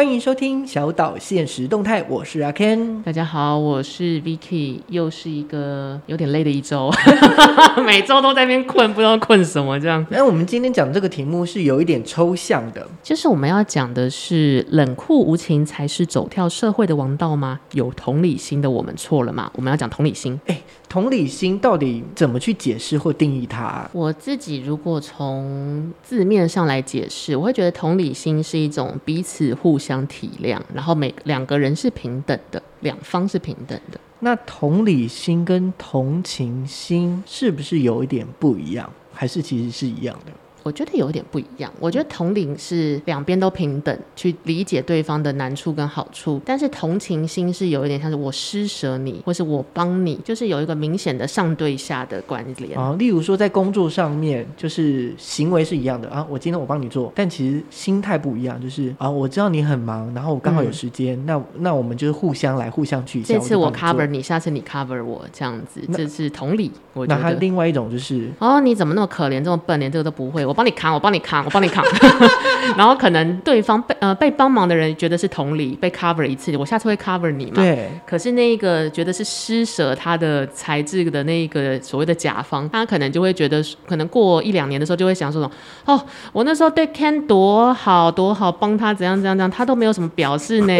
[0.00, 3.02] 欢迎收听小岛现实动态，我是阿 Ken。
[3.02, 6.90] 大家好，我是 Vicky，又是一个有点累的一周，
[7.84, 10.06] 每周都在那边困，不知道困什么这样。
[10.08, 17.60] 那我们今天讲这个题目是有一点抽象的，就是我们要讲的是冷酷无情才是走跳社会的王道吗？
[17.72, 19.50] 有同理心的我们错了吗？
[19.54, 20.40] 我们要讲同理心。
[20.46, 20.58] 哎，
[20.90, 23.88] 同理心到底怎么去解释或定义它？
[23.92, 34.00] 我自己如果从字面上来解释，我会觉得同理心是一种彼此互相体谅，然后每两个人是平等的，两方是平等的。
[34.18, 40.32] 那同理心跟同情心是不是有一点不一样，还是其实是一样的？
[40.62, 41.72] 我觉得有点不一样。
[41.80, 46.40] 我觉得同理是两边都平等，去理解对方的难处跟好处。
[46.44, 52.94] 但是同情心是有一点像是我施舍你，或是我帮你，就是有一个明显的上对下的关联啊。
[52.98, 63.22] 例如说在工作上面，就是行为是一样的啊，我今天我帮你做，但其实心态不一样，就是啊，我知道你很忙，然后我刚好有时间，嗯、那那我们就是互相来互相去。
[63.22, 66.70] 这次我 cover 你，下次你 cover 我，这样子，这是同理。
[66.92, 71.84] 我觉得那还另外一种就是哦，你怎么那么可怜，这么笨，连这个都不会，我帮你扛，我帮你扛，我帮你扛。
[72.76, 77.62] 然后可能对方被呃被帮忙的人觉得是同理，被 cover 一次，我下次会 cover 你嘛？
[77.62, 77.88] 对。
[78.04, 85.48] 可是那个觉得是施舍他的才智的那个所谓的甲方，他可能就会觉得，可能过一两年的时候就会想说，
[85.84, 90.74] 哦，我那时候对 Ken 多好多好，帮他怎样怎样怎样，他都没有什么表示呢。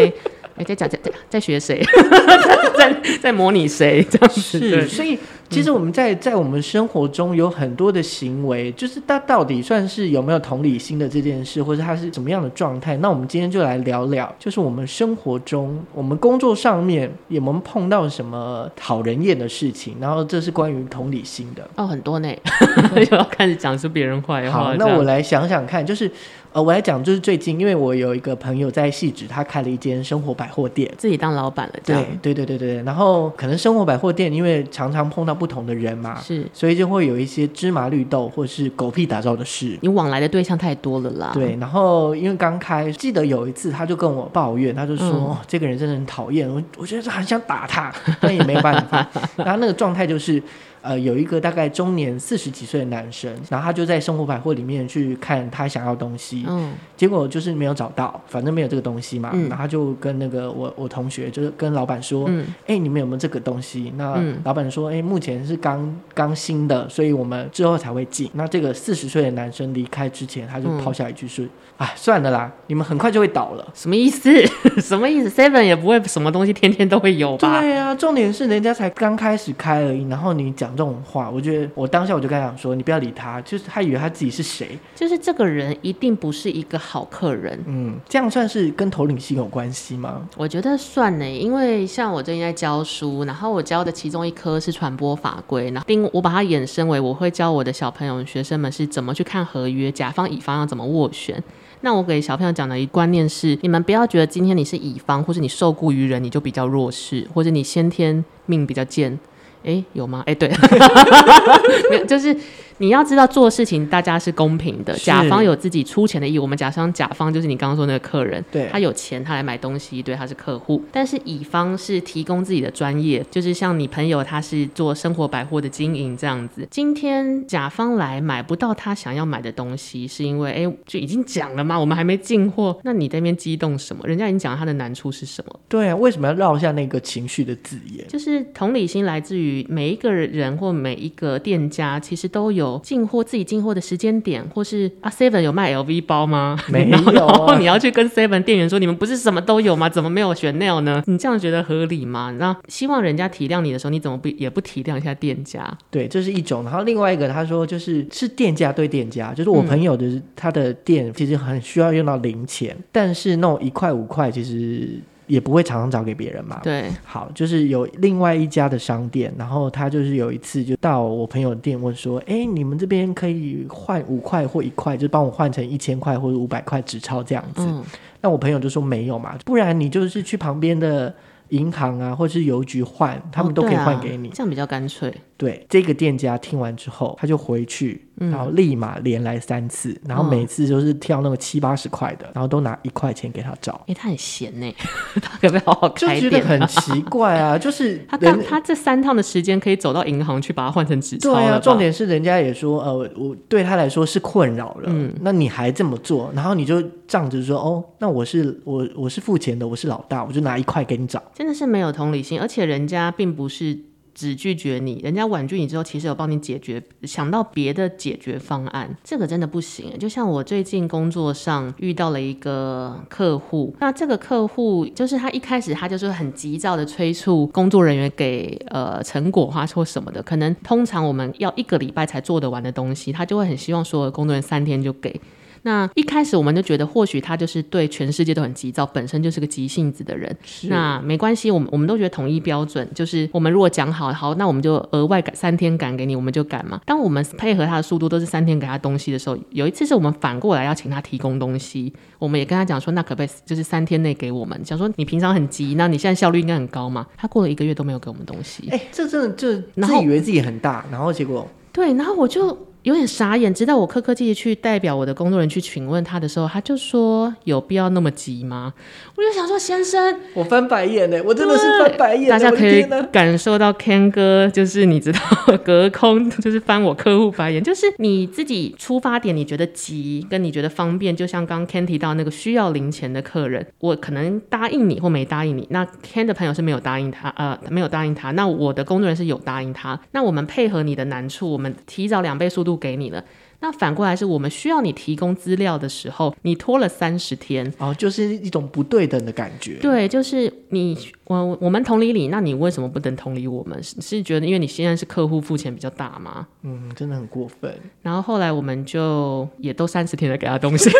[0.55, 1.83] 哎，在讲在在在学谁？
[2.77, 4.05] 在在，在模拟谁？
[4.09, 5.17] 这样子是，所以。
[5.51, 12.95] 其实我们在在我们生活中有很多的行为，就是他到底算是有没有同理心的这件事，或者他是怎么样的状态？
[12.95, 19.97] 那我们今天就来聊聊，就是我们生活中、我们工作上面有没有碰到什么讨人厌的事情？
[19.99, 22.33] 然后这是关于同理心的哦，很多呢，
[22.95, 24.63] 又要开始讲出别人坏话。
[24.67, 26.09] 好，那我来想想看，就是
[26.53, 31.73] 呃，我来讲，就是最近，因为我有一个朋友在汐止，他开了一间生活百货店，自己当老板了。
[31.83, 35.31] 对对对对对，然后可能生活百货店，因为常常碰到。
[35.41, 39.75] 不同的人嘛，是，所以就会有一些芝麻绿豆或是狗屁打造的事。
[39.81, 41.31] 你往来的对象太多了啦。
[41.33, 49.07] 对，然后因为刚开，记得有一次他就跟我抱怨，他就说、嗯哦、这个人真的很讨厌，我我觉得很想打他，但也没办法。
[49.37, 50.39] 然后那个状态就是。
[50.81, 63.93] 呃，有一个大概中年四十几岁的男生，然后他就在生活百货里面去看他想要东西，嗯，结果就是没有找到，反正没有这个东西嘛，嗯，然后他就跟那个我我同学，就是跟老板说，嗯，哎，你们有没有这个东西？
[63.95, 68.27] 那老板说，哎，目前是刚刚新的，所以我们之后才会进。
[68.33, 73.67] 那这个四十岁的男生离开之前，他就抛下一句是，哎、嗯，算了啦，你们很快就会倒了。
[73.75, 74.31] 什么意思？
[74.81, 77.59] 什么意思？Seven 也不会什么东西天天都会有吧？
[77.61, 80.70] 对啊，重点是人家才刚开始开而已，然后你讲。
[80.71, 87.59] 这种话，我觉得我当下我就跟他讲说，你不要理他，就是他以为他自己是谁，就是这个人一定不是一个好客人。
[87.67, 90.27] 嗯，这样算是跟同理心有关系吗？
[90.37, 101.41] 我觉得算呢，因为像我最近在教书，然后我教的其中一科是传播法规，然后并我把它衍生为我会教我的小朋友学生们是怎么去看合约，甲方乙方要怎么斡旋。
[101.83, 109.17] 那我给小朋友讲的一观念是，你们不要觉得今天你是乙方，或是你受雇于人，你就比较弱势，或者你先天命比较贱。
[109.63, 110.23] 哎，有吗？
[110.25, 110.49] 哎，对，
[111.89, 112.35] 没有，就是。
[112.81, 114.91] 你要知道做事情，大家是公平的。
[114.95, 116.41] 甲方有自己出钱的义务。
[116.41, 120.83] 我们假设甲方就是你刚刚说那个客人，对，他有钱，他来买东西，对，他是客户。
[120.91, 126.67] 但是乙方是提供自己的专业，就是像你朋友，他是做生活百货的经营这样子。
[126.71, 131.79] 今天甲方来买不到他想要买的东西，是因为哎，就已经讲了嘛？
[131.79, 134.03] 我们还没进货，那你在那边激动什么？
[134.07, 135.59] 人家已经讲他的难处是什么？
[135.69, 138.07] 对啊，为什么要绕一下那个情绪的字眼？
[138.07, 142.70] 就是同理心来自于每一个人或每一个店家，其实都有。
[142.83, 146.57] 进货自己进货的时间点，或是啊，Seven 有卖 LV 包吗？
[146.69, 147.35] 没有、啊。
[147.37, 149.89] 然后你要去跟 Seven 店员说，你们不是什么都有吗？
[149.89, 151.03] 怎么没有 Chanel 呢？
[151.07, 152.35] 你这样觉得合理吗？
[152.37, 155.77] 那希望人家体谅你的时候，你怎么不也不体谅一下店家？
[155.89, 156.63] 对，这是一种。
[156.63, 164.99] 然后另外一个，他说就是是店家对店家，就是我朋友的、嗯、他的店其实很需要用到零钱，但是那种一块五块其实。
[165.31, 166.59] 也不会常常找给别人嘛。
[166.61, 177.61] 对，好，就是有另外一家的商店，然后他就是有一次就到我朋友店问说：“哎，你们这边可以换五块或一块，就帮我换成一千块或者五百块纸钞这样子。
[177.61, 177.81] 嗯”
[178.19, 181.13] 那我朋友就说没有嘛，不然你就是去旁边的
[181.49, 185.13] 银行啊，或者是邮局换，他们都可以换给你，哦啊、这样比较干脆。
[185.41, 193.81] 对，这个店家听完之后，他就回去，然后立马连来三次，嗯、然后每次就是挑那个七八十块的，然后都拿一块钱给他找。
[193.87, 194.71] 哎，他很闲呢，
[195.19, 196.21] 他可不可以好好开店？
[196.21, 201.33] 就觉得很奇怪啊， 就是他干他这三趟的时间可以走到银行去把它换成纸钞。
[201.33, 204.83] 对啊，重点是人家也说，呃，我对他来说是困扰了。
[204.85, 211.19] 嗯，那你还这么做，然后你就仗着说，哦，那我是我我是付钱的，我是老大，我就拿一块给你找。
[211.33, 213.79] 真的是没有同理心，而且人家并不是。
[214.13, 219.97] 只拒绝你，人家婉拒你之后，其实有帮你解决，想到别的解决方案，这个真的不行。
[219.97, 235.19] 就像我最近工作上遇到了一个客户，那这个客户就是他一开始他就是很急躁的催促工作人员给呃成果啊或什么的，可能通常我们要一个礼拜才做得完的东西，他就会很希望所有的工作人员三天就给。
[235.63, 240.35] 那一开始我们就觉得，或许他就是对全世界都很急躁，本身就是个急性子的人。
[240.43, 246.81] 是那没关系，我们我们都觉得统一标准就是，我们如果讲好好，那我们就额外赶三天赶给你，我们就赶嘛。
[246.85, 254.59] 当我们配合他的速度都是三天给他东西的时候，有一次是我们反过来要请他提供东西，我们也跟他讲说，那可不可以就是三天内给我们？
[254.65, 257.05] 想说你平常很急，那你现在效率应该很高嘛？
[257.15, 258.67] 他过了一个月都没有给我们东西。
[258.71, 262.57] 哎、欸，这真的就自以为自己很大，然后结果对，然后我就。
[262.83, 268.73] 有点傻眼，直到我客客气气去代表我的工作人员去询问他的时候，他就说：“有必要那么急吗？”
[269.15, 275.19] 我就想说：“先生，我翻白眼呢，我真的是翻白眼。”大家可以感受到 Ken 哥就是你知道
[275.63, 292.70] 隔空就是翻我客户白眼，就是你自己出发点你觉得急，跟你觉得方便，就像刚 Ken 提到那个需要零钱的客人，我可能答应你或没答应你，那 Ken 的朋友是没有答应他，呃，没有答应他，那我的工作人员是有答应他，那我们配合你的难处，我们提早两倍速度。
[292.75, 293.23] 给你了，
[293.59, 299.75] 那反过来是我们需要你提供资料的时候，你拖了三十天，哦，就是一种不对等的感觉。
[299.81, 303.81] 对，就是你我我们同理你，那你为什么不能同理我们？
[303.83, 306.47] 是是觉得因为你现在是客户付钱比较大吗？
[306.63, 307.73] 嗯，真的很过分。
[308.01, 310.89] 然后后来我们就也都三十天了，给他东西。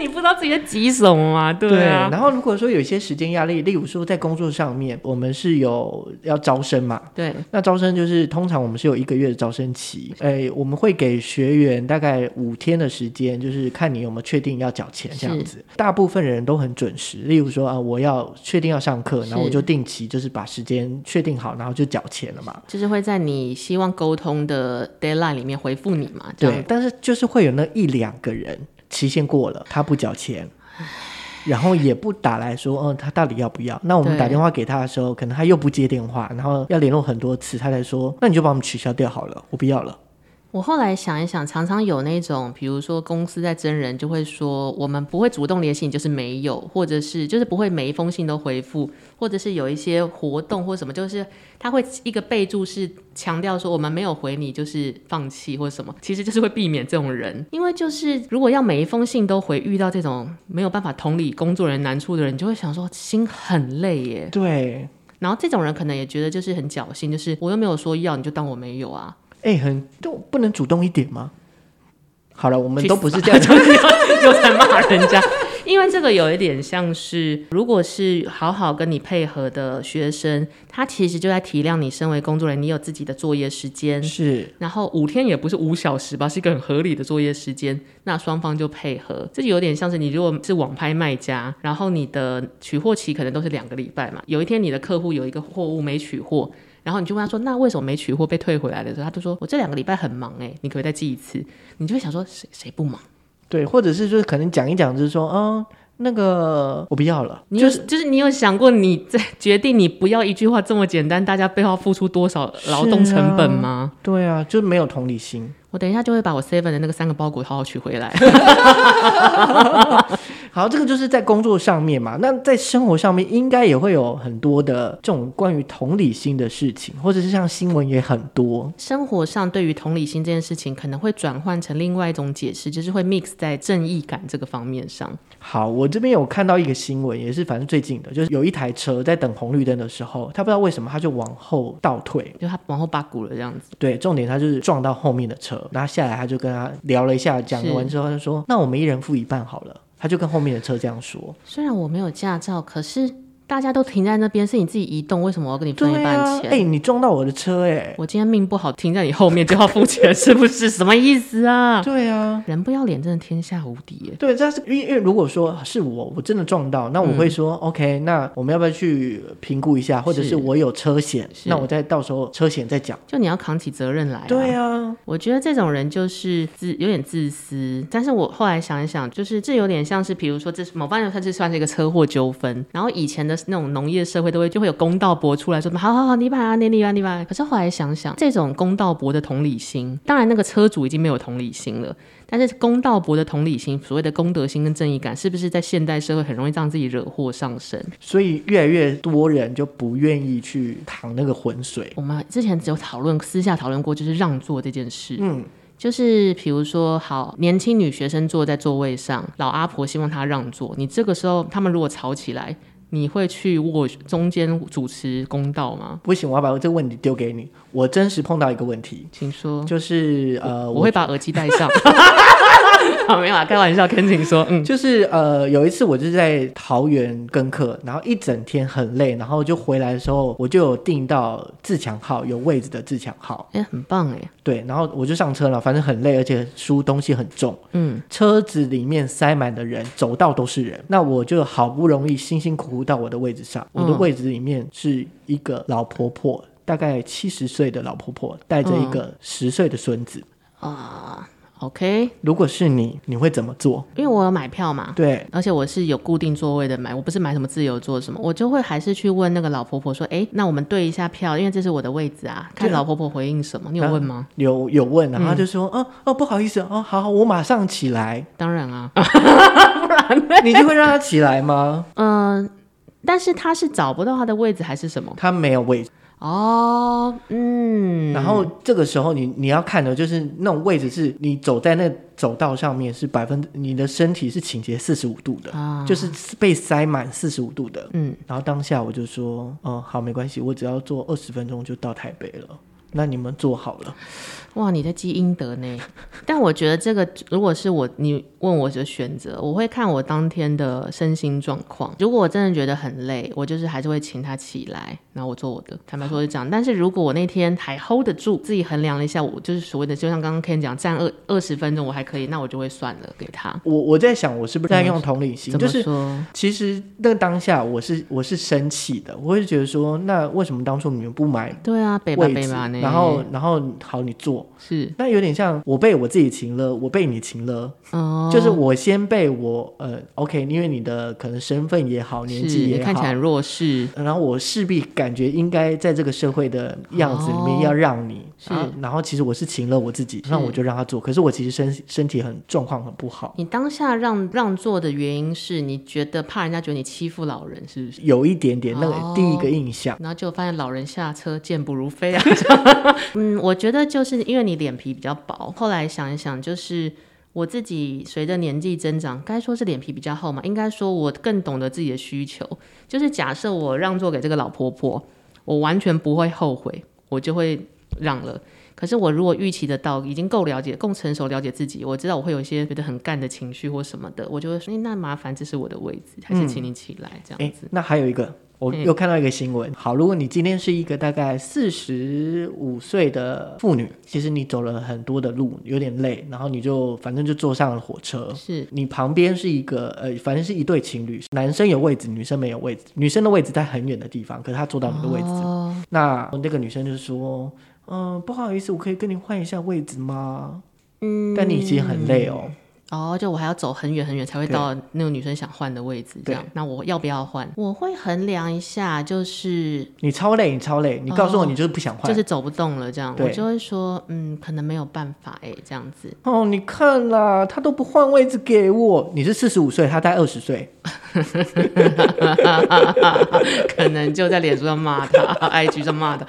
[0.00, 1.52] 你不知道自己在急什么吗？
[1.52, 2.08] 对啊。
[2.08, 7.00] 对，然后如果说有一些时间压力，例如说在工作上面，我们是有要招生嘛？
[7.14, 7.34] 对。
[7.50, 15.62] 那招生就是通常我们是有一个月的招生期，哎，我们会给学员大概五天的时间，就是看你有没有确定要缴钱这样子。
[15.76, 17.18] 大部分人都很准时。
[17.18, 22.60] 例如说啊，我要确定要上课，然后我就定期就是把时间确定好，然后就缴钱了嘛。
[22.66, 26.32] 就是会在你希望沟通的 deadline 里面回复你嘛？
[26.38, 26.64] 对。
[26.66, 28.58] 但是就是会有那一两个人。
[28.90, 30.46] 期限过了，他不缴钱，
[31.46, 33.80] 然后也不打来说，嗯，他到底要不要？
[33.84, 39.96] 那我们打电话给他的时候，可能他又不接电话，然后要联络很多次，他才说，那你就把我们取消掉好了，我不要了。
[40.52, 51.24] 我后来想一想，常常有那种，比如说公司在真人，就会说我们不会主动联系你，就是没有，或者是就是不会每一封信都回复，或者是有一些活动或什么，就是
[51.58, 64.28] 他会一个备注是强调说我们没有回你，就是放弃或者什么，其实就是会避免这种人，因为就是如果要每一封信都回，遇到这种没有办法同理工作人难处的人，你就会想说心很累耶。
[64.32, 64.88] 对，
[65.20, 69.16] 然后这种人可能也觉得就是很侥幸，就是我又没有说要，你就当我没有啊。
[69.42, 71.30] 哎、欸，很都不能主动一点吗？
[72.34, 73.40] 好了，我们都不是这样，
[74.24, 75.20] 又在骂人家。
[75.66, 84.54] 因为这个有一点像是，如果是好好跟你配合的学生，他其实就在体谅你身为工作人员，你有自己的作业时间，是。
[84.58, 89.28] 然后五天也不是五小时吧，是一个很合理的作业时间，那双方就配合。
[89.32, 96.50] 这就有点像是你如果是网拍卖家，然后你的取货期可能都是两个礼拜嘛，有一天你的客户有一个货物没取货。
[96.82, 101.44] 然后你就问他说：“那为什么没取货被退回来的时候，他就说我这两个礼拜很忙哎，你可不可以再寄一次？”
[101.78, 102.98] 你就会想说谁谁不忙？
[103.48, 105.66] 对，或者是就是可能讲一讲，就是说嗯，
[105.98, 107.42] 那个我不要了。
[107.48, 113.68] 你就是、就是你有想过你在决定你不要一句话这么简单，大家背后付出多少劳动成本吗？
[113.68, 115.52] 啊对啊，就没有同理心。
[115.70, 118.08] 我等一下就会把我 seven 的那个三个包裹好好取回来。
[120.52, 122.16] 好，这个就是在工作上面嘛。
[122.20, 128.72] 那在生活上面，应该也会有很多的这种关于同理心的事情，或者是像新闻也很多。
[128.76, 135.10] 生活上对于同理心这件事情，可能会转换成另外一种解释，就是会 mix 在正义感这个方面上。
[135.38, 143.70] 好，我这边有看到一个新闻，也是反正最近的，就是有一台车在等红绿灯的时候，他不知道为什么他就往后倒退，就他往后八股了这样子。
[143.78, 145.64] 对，重点他就是撞到后面的车。
[145.70, 151.36] 然后下来，他就跟他聊了一下，讲完之后，他就说：“那我们一人付一半好了。”他就跟后面的车这样说。
[151.44, 153.14] 虽然我没有驾照，可是
[153.50, 156.04] 大家都停在那边，是你自己移动，为什么我要跟你分一半
[156.40, 156.48] 钱？
[156.48, 160.70] 哎、啊欸，你撞到我的车、欸，哎，我今天命不好，停在你后面就要付钱，是不是？
[160.70, 161.82] 什么意思啊？
[161.82, 164.12] 对啊，人不要脸，真的天下无敌耶。
[164.20, 172.96] 对，但是因为因为如果说是我，我真的撞到，那我会说、嗯、OK，那我们要不要去评估一下，或者是我有车险，那我再到时候车险再讲。
[173.08, 174.24] 就你要扛起责任来、啊。
[174.28, 187.24] 对啊，我觉得这种人就是自有点自私，但是我后来想一想，就是这有点像是，比如说这是某方面，它就算是一个车祸纠纷，然后以前的那种农业社会都会就会有公道伯出来说，好好好，你把啊，你你把你把。
[187.24, 191.94] 可是后来想想，这种公道伯的同理心，当然那个车主已经没有同理心了，
[192.26, 197.84] 但是公道伯的同理心，所谓的公德心跟正义感，是不是在现代社会很容易让自己惹祸上身？
[197.98, 201.92] 所以越来越多人就不愿意去淌那个浑水。
[201.96, 205.16] 我们之前只有讨论私下讨论过，就是让座这件事。
[205.20, 205.44] 嗯。
[205.80, 210.74] 就是比如说，好，年轻女学生坐在座位上，老阿婆希望她让座。
[210.76, 212.54] 你这个时候，他们如果吵起来，
[212.90, 216.00] 你会去握中间主持公道吗？
[216.02, 217.48] 不行，我要把这个问题丢给你。
[217.72, 219.64] 我真实碰到一个问题，请说。
[219.64, 221.68] 就是呃我，我会把耳机戴上。
[223.10, 250.22] 好，没有啊，开玩笑，跟你说，嗯，就是呃，有一次我就是在桃园跟课，然后一整天很累，然后就回来的时候，我就有订到自强号有位置的自强号，哎、欸，很棒哎，对，然后我就上车了，反正很累，而且书东西很重，嗯，车子里面塞满的人，走道都是人，那我就好不容易辛辛苦苦到我的位置上，我的位置里面是一个老婆婆，嗯、大概七十岁的老婆婆，带着一个十岁的孙子，
[250.60, 251.39] 啊、嗯。
[251.60, 253.84] OK，如果是你，你会怎么做？
[253.94, 263.70] 因为我有买票嘛，对，而且我是有固定座位的买，我不是买什么自由座什么，我就会还是去问那个老婆婆说，哎，那我们对一下票，因为这是我的位置啊，看老婆婆回应什么。
[263.70, 264.26] 你有问吗？
[264.26, 268.24] 啊、有有问，然后就说，哦、嗯、哦，不好意思，哦，好好，我马上起来。
[268.38, 269.00] 当然啊，不
[270.32, 271.84] 然你就会让他起来吗？
[271.96, 272.50] 嗯、 呃，
[273.04, 275.12] 但是他是找不到他的位置还是什么？
[275.16, 275.90] 他没有位置。
[276.20, 292.58] 哦，嗯，然后这个时候你你要看的就是那种位置，是你走在那走道上面是百分，你的身体是倾斜四十五度的，啊，就是被塞满四十五度的，嗯，然后当下我就说，哦，好，没关系，我只要坐二十分钟就到台北了。
[292.92, 293.94] 那你们做好了，
[294.54, 294.70] 哇！
[294.70, 295.78] 你在积阴德呢。
[296.26, 301.94] 但我觉得这个，如果是我，你问我的选择，我会看我当天的身心状况。
[301.98, 305.78] 如果我真的觉得很累，我就是还是会请他起来，然后我做我的。
[305.86, 306.48] 坦白说是这样。
[306.50, 313.54] 但是如果我那天还 hold 得住，自己衡量了一下，我就是所谓的，就像刚刚 Ken 讲，站二二十分钟我还可以，那我就会算了给他。
[313.64, 315.56] 我我在想，我是不是在用同理心？
[315.56, 315.84] 就是
[316.32, 321.52] 其实那个当下我是我是生气的，我会觉得说，那为什么当初你们不买？
[321.62, 322.79] 对啊，北吧北吧呢？
[322.80, 343.34] 然后，然后好，你做是，那有点像我被我自己擒了，我被你擒了，哦，就是我先被我呃，OK，因为你的可能身份也好，年纪也好，看起来弱势，然后我势必感觉应该在这个社会的样子里面要让你，哦、是，然后其实我是请了我自己，那我就让他坐，可是我其实身身体很状况很不好。
[343.36, 348.00] 你当下让让座的原因是你觉得怕人家觉得你欺负老人，是不是？
[348.02, 352.24] 有一点点那个第一个印象，哦、然后就发现老人下车健步如飞啊。
[353.14, 355.52] 嗯，我觉得就是因为你脸皮比较薄。
[355.56, 356.90] 后来想一想，就是
[357.32, 360.40] 我自己随着年纪增长，该说是脸皮比较厚嘛？
[360.44, 362.48] 应该说我更懂得自己的需求。
[362.88, 365.04] 就是假设我让座给这个老婆婆，
[365.44, 367.66] 我完全不会后悔，我就会
[367.98, 368.40] 让了。
[368.74, 378.34] 可是我如果预期得到，已经够了解、够成熟了解自己，我知道我会有一些觉得很干的情绪或什么的，我就会说：“那麻烦，这是我的位置，还是请你起来这样子。”那还有一个。
[378.60, 397.50] 我又看到一个新闻，好，如果你今天是一个大概四十五岁的妇女，其实你走了很多的路，有点累，然后你就反正就坐上了火车，是你旁边是一个呃，反正是一对情侣，男生有位置，女生没有位置，女生的位置在很远的地方，可是他坐到你的位置，哦、那那个女生就说，
[397.90, 400.62] 嗯、呃，不好意思，我可以跟你换一下位置吗？
[401.00, 402.50] 嗯，但你已经很累哦。
[402.90, 407.48] 哦，就我还要走很远很远才会到那个女生想换的位置，这样，那我要不要换？
[407.54, 416.12] 我会衡量一下，就是你超累，你超累，你告诉我你就是不想换，哦，就是走不动了，这样，我就会说，嗯，可能没有办法，哎，这样子。
[416.24, 420.68] 哦，你看啦，他都不换位置给我，你是四十五岁，他才二十岁，
[423.76, 426.26] 可能就在脸书上骂他， IG 上骂他。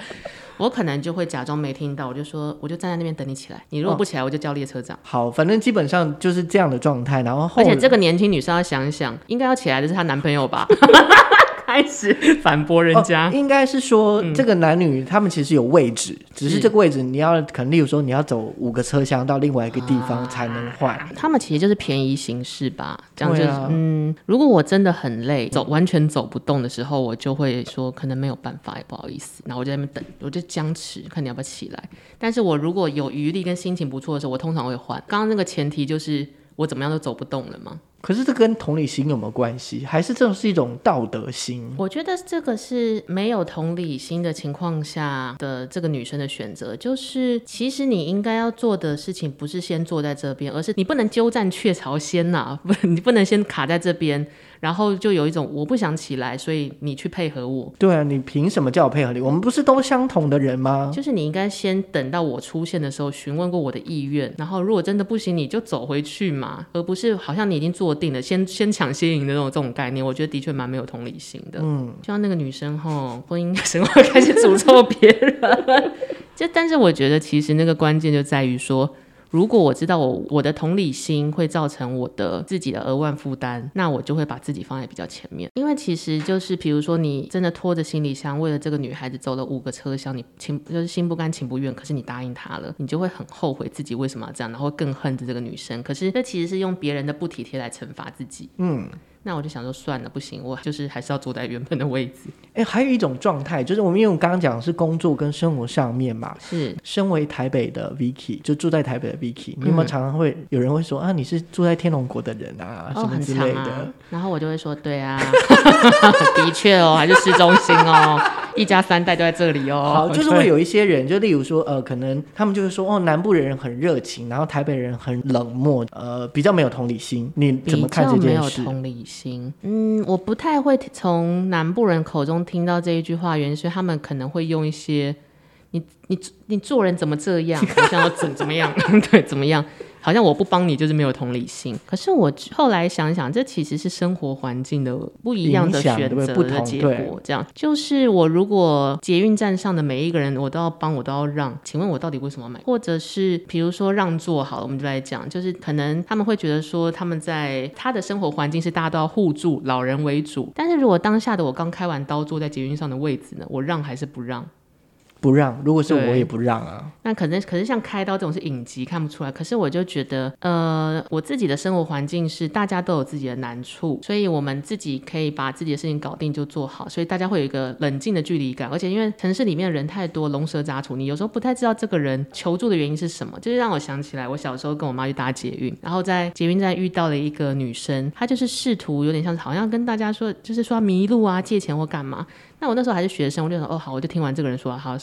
[0.62, 3.60] 我可能就会假装没听到，我就说，我就站在那边等你起来。
[3.70, 4.98] 你如果不起来，哦、我就叫列车长。
[5.02, 7.24] 好，反正基本上就是这样的状态。
[7.24, 10.68] 然后，后，而且这个年轻女生要想一想，应该要起来的是她男朋友吧？
[11.72, 12.14] 开始
[12.44, 13.30] 反驳人家。
[13.30, 21.10] 哦、应该是说、嗯、这个男女他们其实有位置，只是这个位置你要可能，例如说你要走五个车厢到另外一个地方才能换、啊。
[21.16, 24.14] 他们其实就是便宜行事吧，这样就是、啊、嗯。
[24.26, 31.84] 如果我真的很累，走完全走不动的时候，我就会说可能没有办法，也不好意思，然后我就在那边等，我就僵持，看你要不要起来。
[32.18, 35.02] 但是我如果有余力跟心情不错的时候，我通常会换。
[35.08, 36.28] 刚刚那个前提就是
[36.62, 37.80] 我怎么样都走不动了吗？
[38.02, 39.86] 可是这跟同理心有没有关系？
[39.86, 41.72] 还是这种是一种道德心？
[41.78, 46.76] 我觉得这个是没有同理心的情况下的这个女生的选择。
[46.76, 54.26] 就是其实你应该要做的事情，不是先坐在这边，而是你不能鸠占鹊巢先呐、啊， 不，你不能先卡在这边。
[54.62, 57.74] 然后就有一种我不想起来，所以你去配合我。
[57.78, 59.20] 对啊，你凭什么叫我配合你？
[59.20, 60.90] 我们不是都相同的人吗？
[60.94, 70.06] 就是你应该先等到我出现的时候，询问过我的意愿，然后如果真的不行，你就走回去嘛，而不是好像你已经坐定了，先先抢先赢的那种这种概念。
[70.06, 71.60] 我觉得的确蛮没有同理心的。
[71.62, 75.92] 嗯，就像那个女生吼，婚姻神话开始诅咒别人，
[76.36, 78.96] 就但是我觉得其实那个关键就在于说。
[79.32, 85.50] 如果我知道我我的同理心会造成我的自己的额外负担，那我就会把自己放在比较前面。
[85.56, 95.82] 因为其实就是，比如说你真的拖着行李箱，为了这个女孩子走了五个车厢，你情就是心不甘情不愿，可是你答应她了，你就会很后悔自己为什么要这样，然后更恨着这个女生。
[95.82, 98.50] 可是这其实是用别人的不体贴来惩罚自己。
[98.58, 98.90] 嗯。
[99.24, 102.30] 那我就想说，算了，不行，我就是还是要坐在原本的位置。
[102.54, 106.76] 哎、欸，还有一种状态，就是我们因为我刚刚讲的是工作跟生活上面嘛，是。
[106.84, 113.88] 身为台北的 Vicky，就住在台北的 Vicky，你有没有常常会有人会说啊，你是住在天龙国的人啊，哦、什么之类的、啊？
[114.10, 115.18] 然后我就会说，对啊，
[116.36, 118.20] 的确哦，还是市中心哦，
[118.56, 119.92] 一家三代都在这里哦。
[119.94, 127.32] 好，就是会有一些人，就例如说，呃，可能他们就是说，哦，南部的人很热情，然后台北人很冷漠，呃，比较没有同理心。
[127.36, 128.62] 你怎么看这件事？
[128.62, 129.82] 没有同理心，嗯。
[129.82, 135.16] 嗯，我不太会从南部人口中听到这一句话，原因是他们可能会用一些
[135.72, 138.72] 你你你做人怎么这样，你想要怎怎么样，
[139.10, 139.64] 对，怎么样。
[140.02, 147.20] 好像我不帮你就是没有同理心，可是我后来想想，这其实是生活环境的不一样的选择的结果。
[147.24, 152.60] 这样就是我如果捷运站上的每一个人我都要帮，我都要让，请问我到底为什么要买？
[152.66, 160.52] 或者是比如说让座好了，我们就来讲，就是可能他们会觉得说他们在他的生活环境是大家都要互助，老人为主。
[160.56, 164.46] 但是如果当下的我刚开完刀坐在捷运上的位置呢，我让还是不让？
[165.22, 166.84] 不让，如果是我也不让啊。
[167.04, 169.32] 那可能，可是像开刀这种是隐疾，看不出来。
[169.32, 176.90] 可是我就觉得，呃，我自己的生活环境是大家都有自己的难处，所以我们自己可以把自己的事情搞定就做好。
[176.90, 183.40] 所以大家会有一个冷静的距离感，而且因为城市里面的人太多，龙蛇杂处，你有时候不太知道这个人求助的原因是什么。
[183.40, 192.26] 就是让我想起来，我小时候跟我妈去搭捷运，然后在捷运站遇到了一个女生，她就是试图有点像好像跟大家说，就是说迷路啊，借钱或干嘛。
[192.60, 194.98] 那我那时候还是学生，我就说哦好，我就听完这个人说还有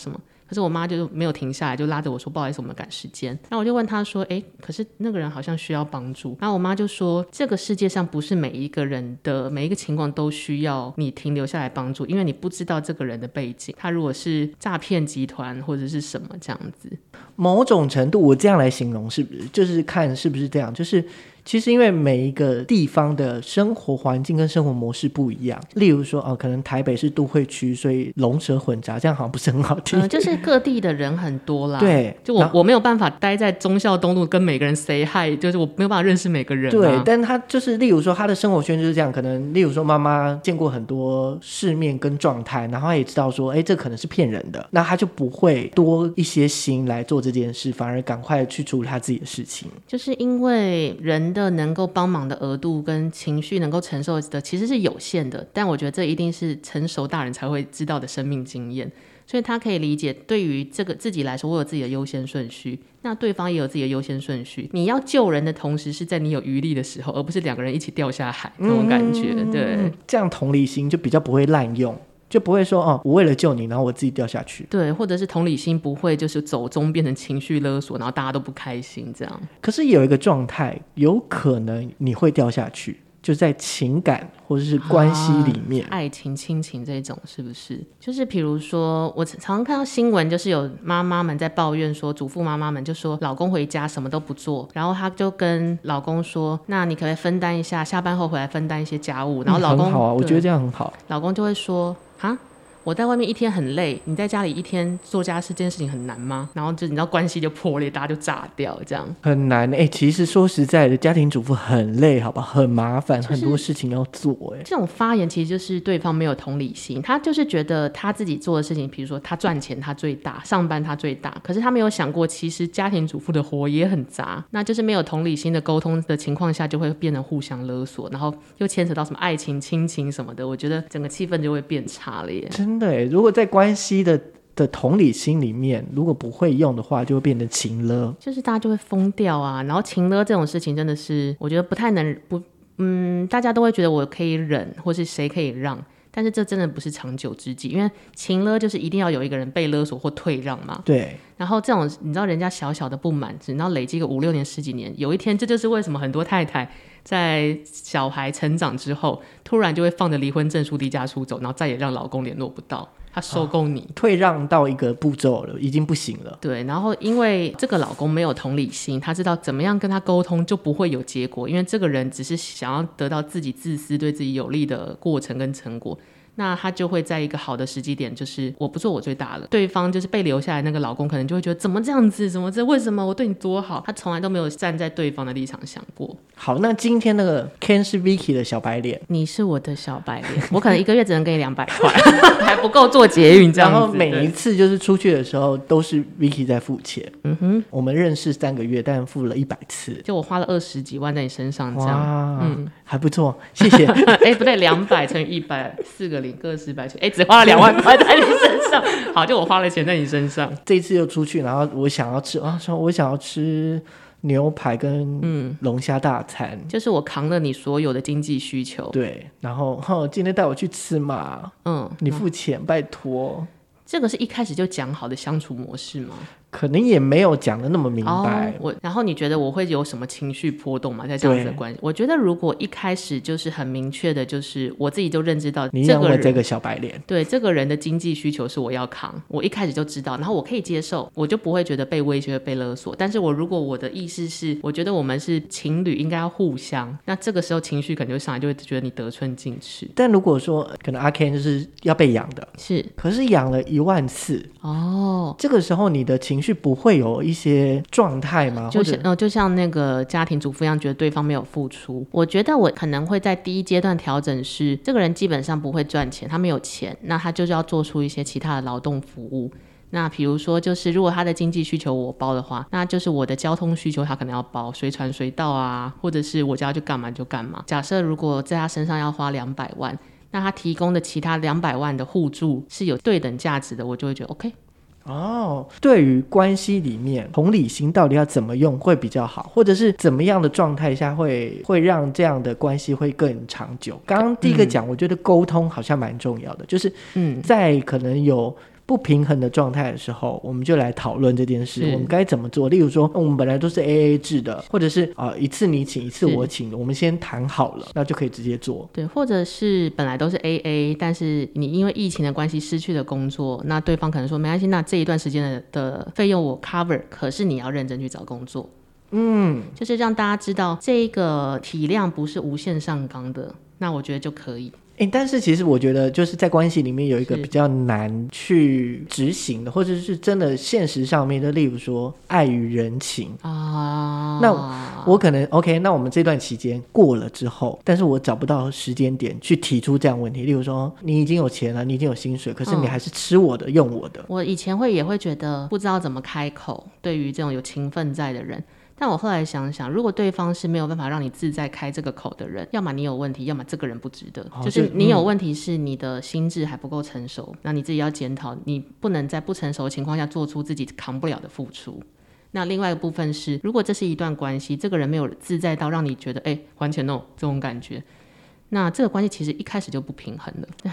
[0.49, 16.91] 可是我妈就没有停下来，就拉着我说：“不好意思，我们赶时间。”那我就问她说：“哎，可是那个人好像需要帮助。”然后我妈就说：“这个世界上不是每一个人的每一个情况都需要你停留下来帮助，因为你不知道这个人的背景，他如果是诈骗集团或者是什么这样子。
[17.37, 19.45] 某种程度，我这样来形容是不是？
[19.49, 21.05] 就是看是不是这样，就是。”
[21.49, 29.99] 其实，因为每一个地方的生活环境跟生活模式不一样，例如说，哦，可能台北是都会区，所以龙蛇混杂，这样好像不是很好听。
[29.99, 31.81] 嗯、呃，就是各地的人很多啦。
[31.81, 36.71] 对，就我我没有办法待在忠孝东路跟每个人 say hi，就是我没有办法认识每个人、啊。
[36.71, 49.67] 对，但他就是，例如说，他的生活圈就是这样，可能例如说，妈妈见过很多世面跟状态，然后他也知道说，哎，这可能是骗人的，那他就不会多一些心来做这件事，反而赶快去处理他自己的事情。
[49.87, 51.33] 就是因为人。
[51.45, 58.91] 的能够帮忙的额度跟情绪能够承受的其实是有限的，但我觉得这一定是成熟大人才会知道的生命经验，
[59.27, 64.69] 所以他可以理解，对于这个自己来说，我有自己的优先顺序，那对方也有自己的优先顺序。
[64.73, 69.35] 你要救人的同时，是在你有余力的时候，而不是两个人一起掉下海那种感觉。
[69.53, 71.99] 对，这样同理心就比较不会滥用。
[72.29, 74.67] 就不会说哦，我为了救你，然后我自己掉下去。
[74.69, 79.41] 对，或者是同理心不会就是走中变成情绪勒索，然后大家都不开心这样。
[79.61, 87.79] 可是有一个状态，有可能你会掉下去，就在情感或者是关系里面，啊、爱情、亲情这种是不是？
[88.01, 99.43] 就是比如说，我常常看到新闻，就是有妈妈们在抱怨说，祖父妈妈们就说，老公回家什么都不做，然后她就跟老公说，那你可不可以分担一下，下班后回来分担一些家务？
[99.43, 100.91] 然后老公、嗯、好啊，我觉得这样很好。
[101.09, 101.95] 老公就会说。
[102.21, 102.37] 啊，
[102.89, 106.49] 我在外面一天很累，你在家里一天做家事这件事情很难吗？
[106.55, 109.89] 然后就你知道关系就破裂，大家就炸掉，这样很难哎、欸。
[109.89, 114.63] 其实说实在的，家庭主妇很累，好吧，很麻烦，就是、很多事情要做哎、欸。
[114.65, 132.49] 这种发言其实就是对方没有同理心，他就是觉得他自己做的事情，比如说他赚钱他最大，上班他最大，可是他没有想过，其实家庭主妇的活也很杂，那就是没有同理心的沟通的情况下，就会变成互相勒索，然后又牵扯到什么爱情、亲情什么的，我觉得整个气氛就会变差了耶。
[132.51, 134.21] 真的哎，如果在关系的
[134.55, 139.63] 的同理心里面，如果不会用的话，就会变成情勒，就是大家就会疯掉啊。
[139.63, 142.43] 然后情勒这种事情真的是，我觉得不太能不，
[142.79, 145.79] 嗯，大家都会觉得我可以忍，或是谁可以让。
[146.11, 150.83] 但是这真的不是长久之计，因为情勒就是一定要有一个人被勒索或退让嘛。
[150.85, 151.17] 对。
[151.37, 156.69] 然后这种你知道，人家小小的不满，只要累积个五六年、十几年，有一天这就是为什么很多太太
[157.05, 162.89] 在小孩成长之后，突然就会放着离婚证书离家出走，然后再也让老公联络不到。
[163.11, 166.39] 他收购你，啊，退让到一个步骤了，已经不行了。
[166.41, 175.99] 对，然后因为这个老公没有同理心，他知道怎么样跟他沟通就不会有结果，因为这个人只是想要得到自己自私、对自己有利的过程跟成果。
[176.39, 183.83] 那他就会在一个好的时机点，就是我不做我最大了，对方就是被留下来那个老公，可能就会觉得怎么这样子，怎么这为什么我对你多好？
[183.85, 186.17] 他从来都没有站在对方的立场想过。
[186.37, 191.91] 好，那今天那个 Ken 是 Vicky 的小白脸，你是我的小白脸，我可能一个月只能给你两百块，
[192.47, 193.77] 还不够做捷运这样子。
[193.77, 197.05] 然后每一次就是出去的时候都是 Vicky 在付钱。
[197.25, 202.39] 嗯哼，我们认识三个月，但付了一百次，就我花了二十几万在你身上这样。
[202.41, 203.85] 嗯，还不错，谢谢。
[204.25, 206.28] 哎，不对，两百乘以一百，四个零。
[206.33, 208.83] 个十百千，哎，只花了两万块在你身上。
[209.15, 210.53] 好，就我花了钱在你身上。
[210.65, 213.81] 这一次又出去，然后我想要吃啊，说我想要吃
[214.23, 218.89] 牛排跟嗯龙虾大餐，就是我扛了你所有的经济需求。
[218.91, 223.47] 对，然后哈，今天带我去吃嘛，嗯，你付钱，拜托。
[223.87, 226.15] 这个是一开始就讲好的相处模式吗？
[226.51, 228.53] 可能也没有讲的那么明白。
[228.59, 231.07] Oh, 我然后你觉得我会有什么情绪波动吗？
[231.07, 242.95] 在这样子的关系，我觉得如果一开始就是很明确的，就是我自己就认知到你认为这个小白脸，对这个人的经济需求是我要扛，我一开始就知道，然后我可以接受，我就不会觉得被威胁、被勒索。
[242.97, 249.89] 但是我如果我的意思是，我觉得我们是情侣，应该要互相，那这个时候情绪可能就上来，就会觉得你得寸进尺。
[249.95, 257.19] 但如果说可能阿 Ken 就是要被养的，是，可是养了一万次哦，这个时候你的情绪不会有。
[257.29, 258.71] 一些状态吗？
[258.73, 262.07] 就像呃，就像那个家庭主妇一样，觉得对方没有付出。
[262.11, 269.53] 我觉得我可能会在第一阶段调整是，这个人基本上不会赚钱，他没有钱，那他就是要做出一些其他的劳动服务。
[269.91, 277.63] 那比如说，就是如果他的经济需求我包的话，那就是我的交通需求他可能要包，随传随到啊，或者是我叫他去干嘛就干嘛。
[277.67, 279.99] 假设如果在他身上要花两百万，
[280.31, 284.53] 那他提供的其他两百万的互助是有对等价值的，我就会觉得 OK。
[285.09, 294.01] 哦，对于关系里面同理心到底要怎么用会比较好，或者是怎么样的状态下会会让这样的关系会更长久？
[294.07, 298.55] 刚刚第一个讲，嗯、我觉得沟通好像蛮重要的，就是嗯，在可能有。
[298.89, 302.71] 不平衡的状态的时候，我们就来讨论这件事，我们该怎么做？
[302.71, 308.89] 例如说，我们本来都是 A A 制的，或者是啊、呃，一次你请，一次我请，我们先谈好了，那就可以直接做。
[308.91, 318.67] 对，或者是本来都是 A A，但是你因为疫情的关系失去了工作，那对方可能说没关系，那这一段时间的的费用我 cover，可是你要认真去找工作。
[319.11, 324.73] 嗯，就是让大家知道这个体量不是无限上纲的，那我觉得就可以。
[324.99, 334.41] 欸，但是其实我觉得，就是在关系里面有一个比较难去执行的，或者是真的现实上面的，例如说爱与人情啊。
[334.43, 334.51] 那
[335.07, 340.43] 我可能 OK，那我们这段期间过了之后，但是我找不到时间点去提出这样问题。
[340.43, 344.25] 例如说，你已经有钱了，你已经有薪水，可是你还是吃我的，嗯，用我的。
[344.27, 348.61] 我以前会也会觉得不知道怎么开口，对于这种有情分在的人。
[348.99, 354.43] 但我后来想想，如果对方是没有办法让你自在开这个口的人，要么你有问题，要么这个人不值得。
[354.53, 362.03] 哦、就是你有问题，是你的心智还不够成熟，嗯、那你自己要检讨，你不能在不成熟的情况下做出自己扛不了的付出。
[362.51, 368.03] 那另外一个部分是，如果这是一段关系，这个人没有自在到让你觉得哎还钱哦这种感觉，
[368.71, 370.69] 那这个关系其实一开始就不平衡了。
[370.83, 370.93] 唉。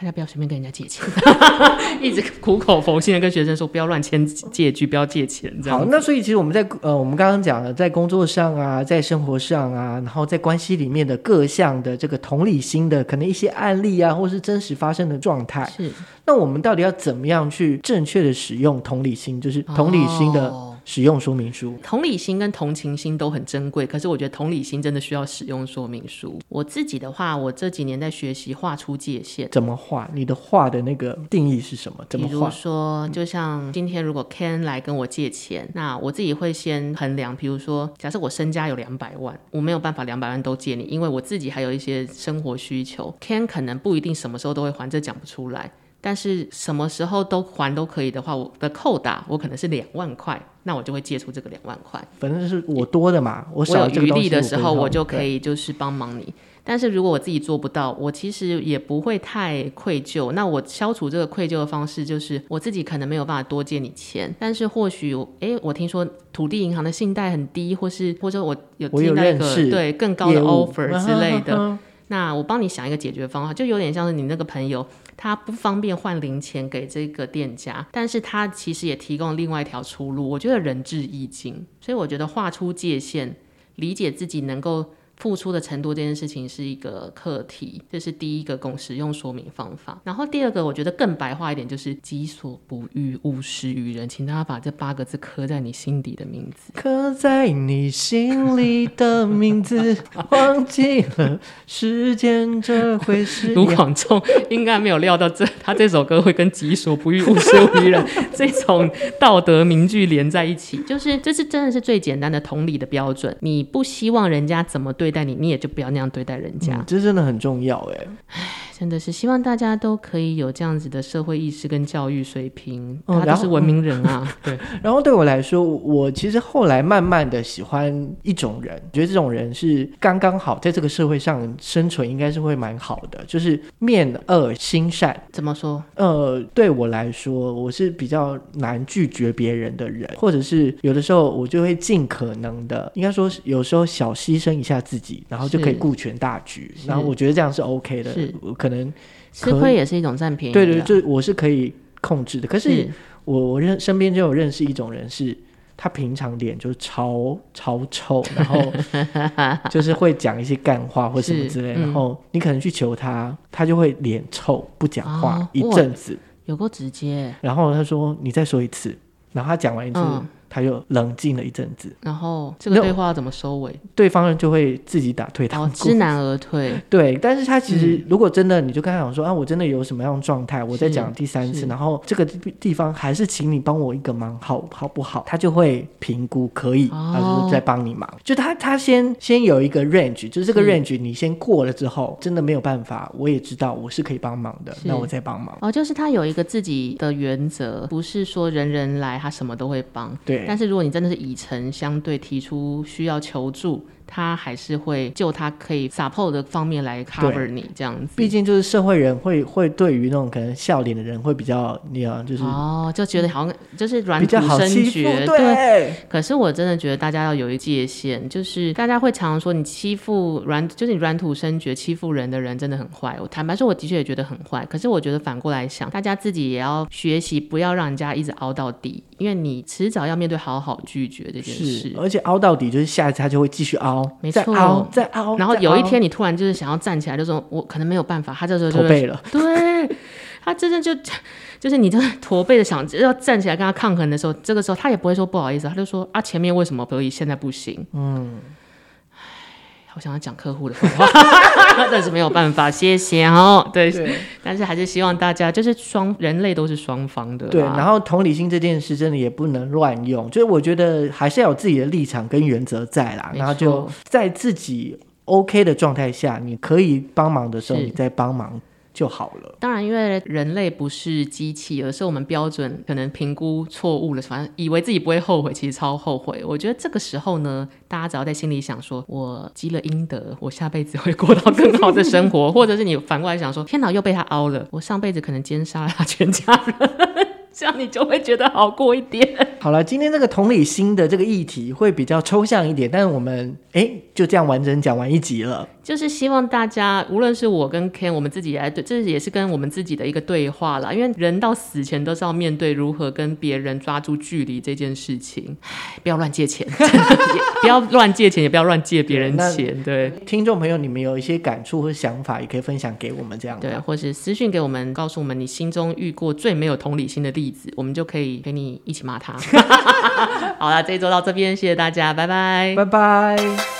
[0.00, 1.04] 大家不要随便跟人家借钱，
[2.00, 5.52] 一直苦口婆心的跟学生说不要乱签借据，不要借钱。
[5.60, 15.68] 这样好，那所以其实我们在呃，我们刚刚讲了，在工作上啊，在生活上啊，然后在关系里面的各项的这个同理心的可能一些案例啊，或是真实发生的状态。
[15.76, 15.90] 是。
[16.24, 19.40] 那我们到底要怎么样去正确的使用同理心？
[19.40, 20.54] 就是同理心的
[20.88, 21.78] 使用说明书。
[21.82, 26.40] 同理心跟同情心都很珍贵，可是我觉得同理心真的需要使用说明书。
[26.48, 29.46] 我自己的话，我这几年在学习画出界限。
[29.50, 30.10] 怎么画？
[30.14, 32.02] 你的画的那个定义是什么？
[32.08, 32.32] 怎么画？
[32.32, 43.14] 比如说，就像今天如果 Ken 来跟我借钱，那我自己会先衡量，比如说，假设我身家有两百万，我没有办法两百万都借你，因为我自己还有一些生活需求。
[43.20, 45.70] Ken 可能不一定什么时候都会还，这讲不出来。
[46.00, 52.02] 但是什么时候都还都可以的话，我的扣打我可能是两万块，那我就会借出这个两万块。
[52.18, 56.32] 反正是我多的嘛，我，我有余力的时候，我就可以就是帮忙你。
[56.62, 60.32] 但是如果我自己做不到，我其实也不会太愧疚。
[60.32, 74.86] 那我消除这个愧疚的方式，就是我自己可能没有办法多借你钱，但是或许，哎，我听说土地银行的信贷很低，或是或者我有听到一个对更高的 offer 之类的，啊、那我帮你想一个解决方法，就有点像是你那个朋友。
[75.16, 80.28] 他不方便换零钱给这个店家，但是他其实也提供另外一条出路。
[80.28, 83.36] 我觉得仁至义尽，所以我觉得画出界限，
[83.76, 84.94] 理解自己能够。
[85.18, 90.00] 付出的程度这件事情是一个课题，这是第一个公使用说明方法。
[90.04, 94.06] 然后第二个，我觉得更白话一点，就是“己所不欲，勿施于人”。
[94.08, 99.96] 请大家把这八个字刻在你心底的名字，刻在你心里的名字，
[100.30, 103.52] 忘记了时间这回事。
[103.54, 107.50] 卢广仲应该没有料到这，他这首歌会跟“己所不欲，勿施
[107.82, 110.78] 于人”这种道德名句连在一起。
[110.84, 113.36] 就是这是真的是最简单的同理的标准。
[113.40, 115.07] 你不希望人家怎么对？
[115.08, 116.74] 对待你，你也就不要那样对待人家。
[116.74, 118.06] 嗯，这真的很重要哎。
[118.78, 124.22] 真的是希望大家都可以有这样子的社会意识跟教育水平，大家都是文明人啊。
[124.44, 135.20] 嗯、对，然后对我来说，我其实后来慢慢的喜欢一种人，觉得这种人是刚刚好在这个社会上生存，应该是会蛮好的，就是面恶心善。
[135.32, 135.82] 怎么说？
[135.96, 146.72] 呃，对我来说，我是比较难拒绝别人的人，或者是有的时候我就会尽可能的，应该说有时候小牺牲一下自己，然后就可以顾全大局。
[146.86, 148.12] 然后我觉得这样是 OK 的。
[148.12, 148.67] 是，可。
[148.68, 148.92] 可能
[149.32, 150.52] 吃亏也是一种占便宜。
[150.52, 152.46] 对对，就我是可以控制的。
[152.46, 152.88] 可是
[153.24, 155.36] 我我认身边就有认识一种人，是
[155.76, 158.60] 他平常脸就是超超臭，然后
[159.70, 161.72] 就是会讲一些干话或什么之类。
[161.74, 167.34] 然后你可能去求他，他就会脸臭不讲话一阵子，有够直接。
[167.40, 168.96] 然后他说：“你再说一次。”
[169.32, 170.00] 然后他讲完一次。
[170.48, 173.78] 他又冷静了一阵子，然后这个对话要怎么收尾？
[173.94, 176.74] 对方就会自己打退堂鼓，知难而退。
[176.88, 185.24] 对，但是他其实如果真的，你就跟他讲说、嗯、啊，我真的有什么样的状态，我再讲第三次，然后这个地方还是请你帮我一个忙，好好不好？
[185.26, 188.08] 他就会评估可以，他就是再帮你忙。
[188.08, 195.56] 哦、就他他先先有一个 range，就是这个 range 你先过了之后，真的没有办法，我也知道我是可以帮忙的，那我再帮忙。
[195.60, 200.16] 哦，就是他有一个自己的原则，不是说人人来他什么都会帮。
[200.24, 200.37] 对。
[200.46, 203.86] 但是如果你真的是以诚相对，提出需要求助。
[204.08, 215.94] 他还是会就他可以 support 的方面来 cover 你这样子，毕竟就是社会人会会对于那种可能笑脸的人会比较你要就是哦，就觉得好像就是软土生绝，对，对。
[216.08, 223.18] 可是我真的觉得大家要有一界限，就是大家会常常说你欺负软，就是你软土生绝欺负人的人真的很坏。
[223.20, 224.64] 我坦白说，我的确也觉得很坏。
[224.66, 231.94] 可是我觉得反过来想，大家自己也要学习，不要让人家一直凹到底，因为你迟早要面对好好拒绝这件事。
[231.98, 234.18] 而且凹到底就是下一次他就会继续凹。
[234.20, 234.54] 没错，
[235.38, 239.20] 然后有一天你突然就是想要站起来，就说我可能没有办法，他这时候就驼背了。
[239.30, 239.96] 对，
[240.44, 240.94] 他真的就
[241.58, 247.86] 就是你这驼背的想要站起来跟他抗衡的时候，这个时候他也不会说不好意思，他就说啊，前面为什么可以，现在不行？
[247.92, 248.38] 嗯。
[249.98, 251.04] 我想要讲客户的话，
[251.90, 253.68] 但是没有办法，谢谢哦。
[253.72, 257.48] 对，对，但是还是希望大家就是双人类都是双方的。
[257.48, 263.32] 对，然后同理心这件事真的也不能乱用，就是我觉得还是要有自己的立场跟原则在啦。
[263.34, 268.60] 然后就在自己 OK 的状态下，你可以帮忙的时候，你再帮忙。
[268.98, 269.54] 就好了。
[269.60, 276.42] 当然，因为人类不是机器，而是我们标准可能评估错误了，反正以为自己不会后悔，其实超后悔。
[276.44, 286.74] 我觉得这个时候呢，大家只要在心里想说，我积了阴德，我下辈子会过到更好的生活，或者是你反过来想说，天哪，又被他凹了，我上辈子可能奸杀了他全家人。
[287.50, 289.26] 这样你就会觉得好过一点。
[289.58, 295.68] 好了，今天这个同理心的这个议题会比较抽象一点，但是我们哎就这样完整讲完一集了。
[295.88, 300.92] 就是希望大家，无论是我跟 Ken，我们自己来对，这也是跟我们自己的一个对话啦。
[300.92, 305.56] 因为人到死前都是要面对如何跟别人抓住距离这件事情。
[306.02, 306.64] 不要乱借钱，
[307.62, 309.82] 不要乱借钱，也不要乱借别人钱。
[309.82, 313.58] 对，听众朋友，你们有一些感触或想法，也可以分享给我们这样。
[313.58, 319.32] 对，或是私讯给我们，告诉我们你心中遇过最没有同理心的例例子，我们就可以陪你一起骂他。
[320.58, 323.77] 好了，这一周到这边，谢谢大家，拜拜，拜拜。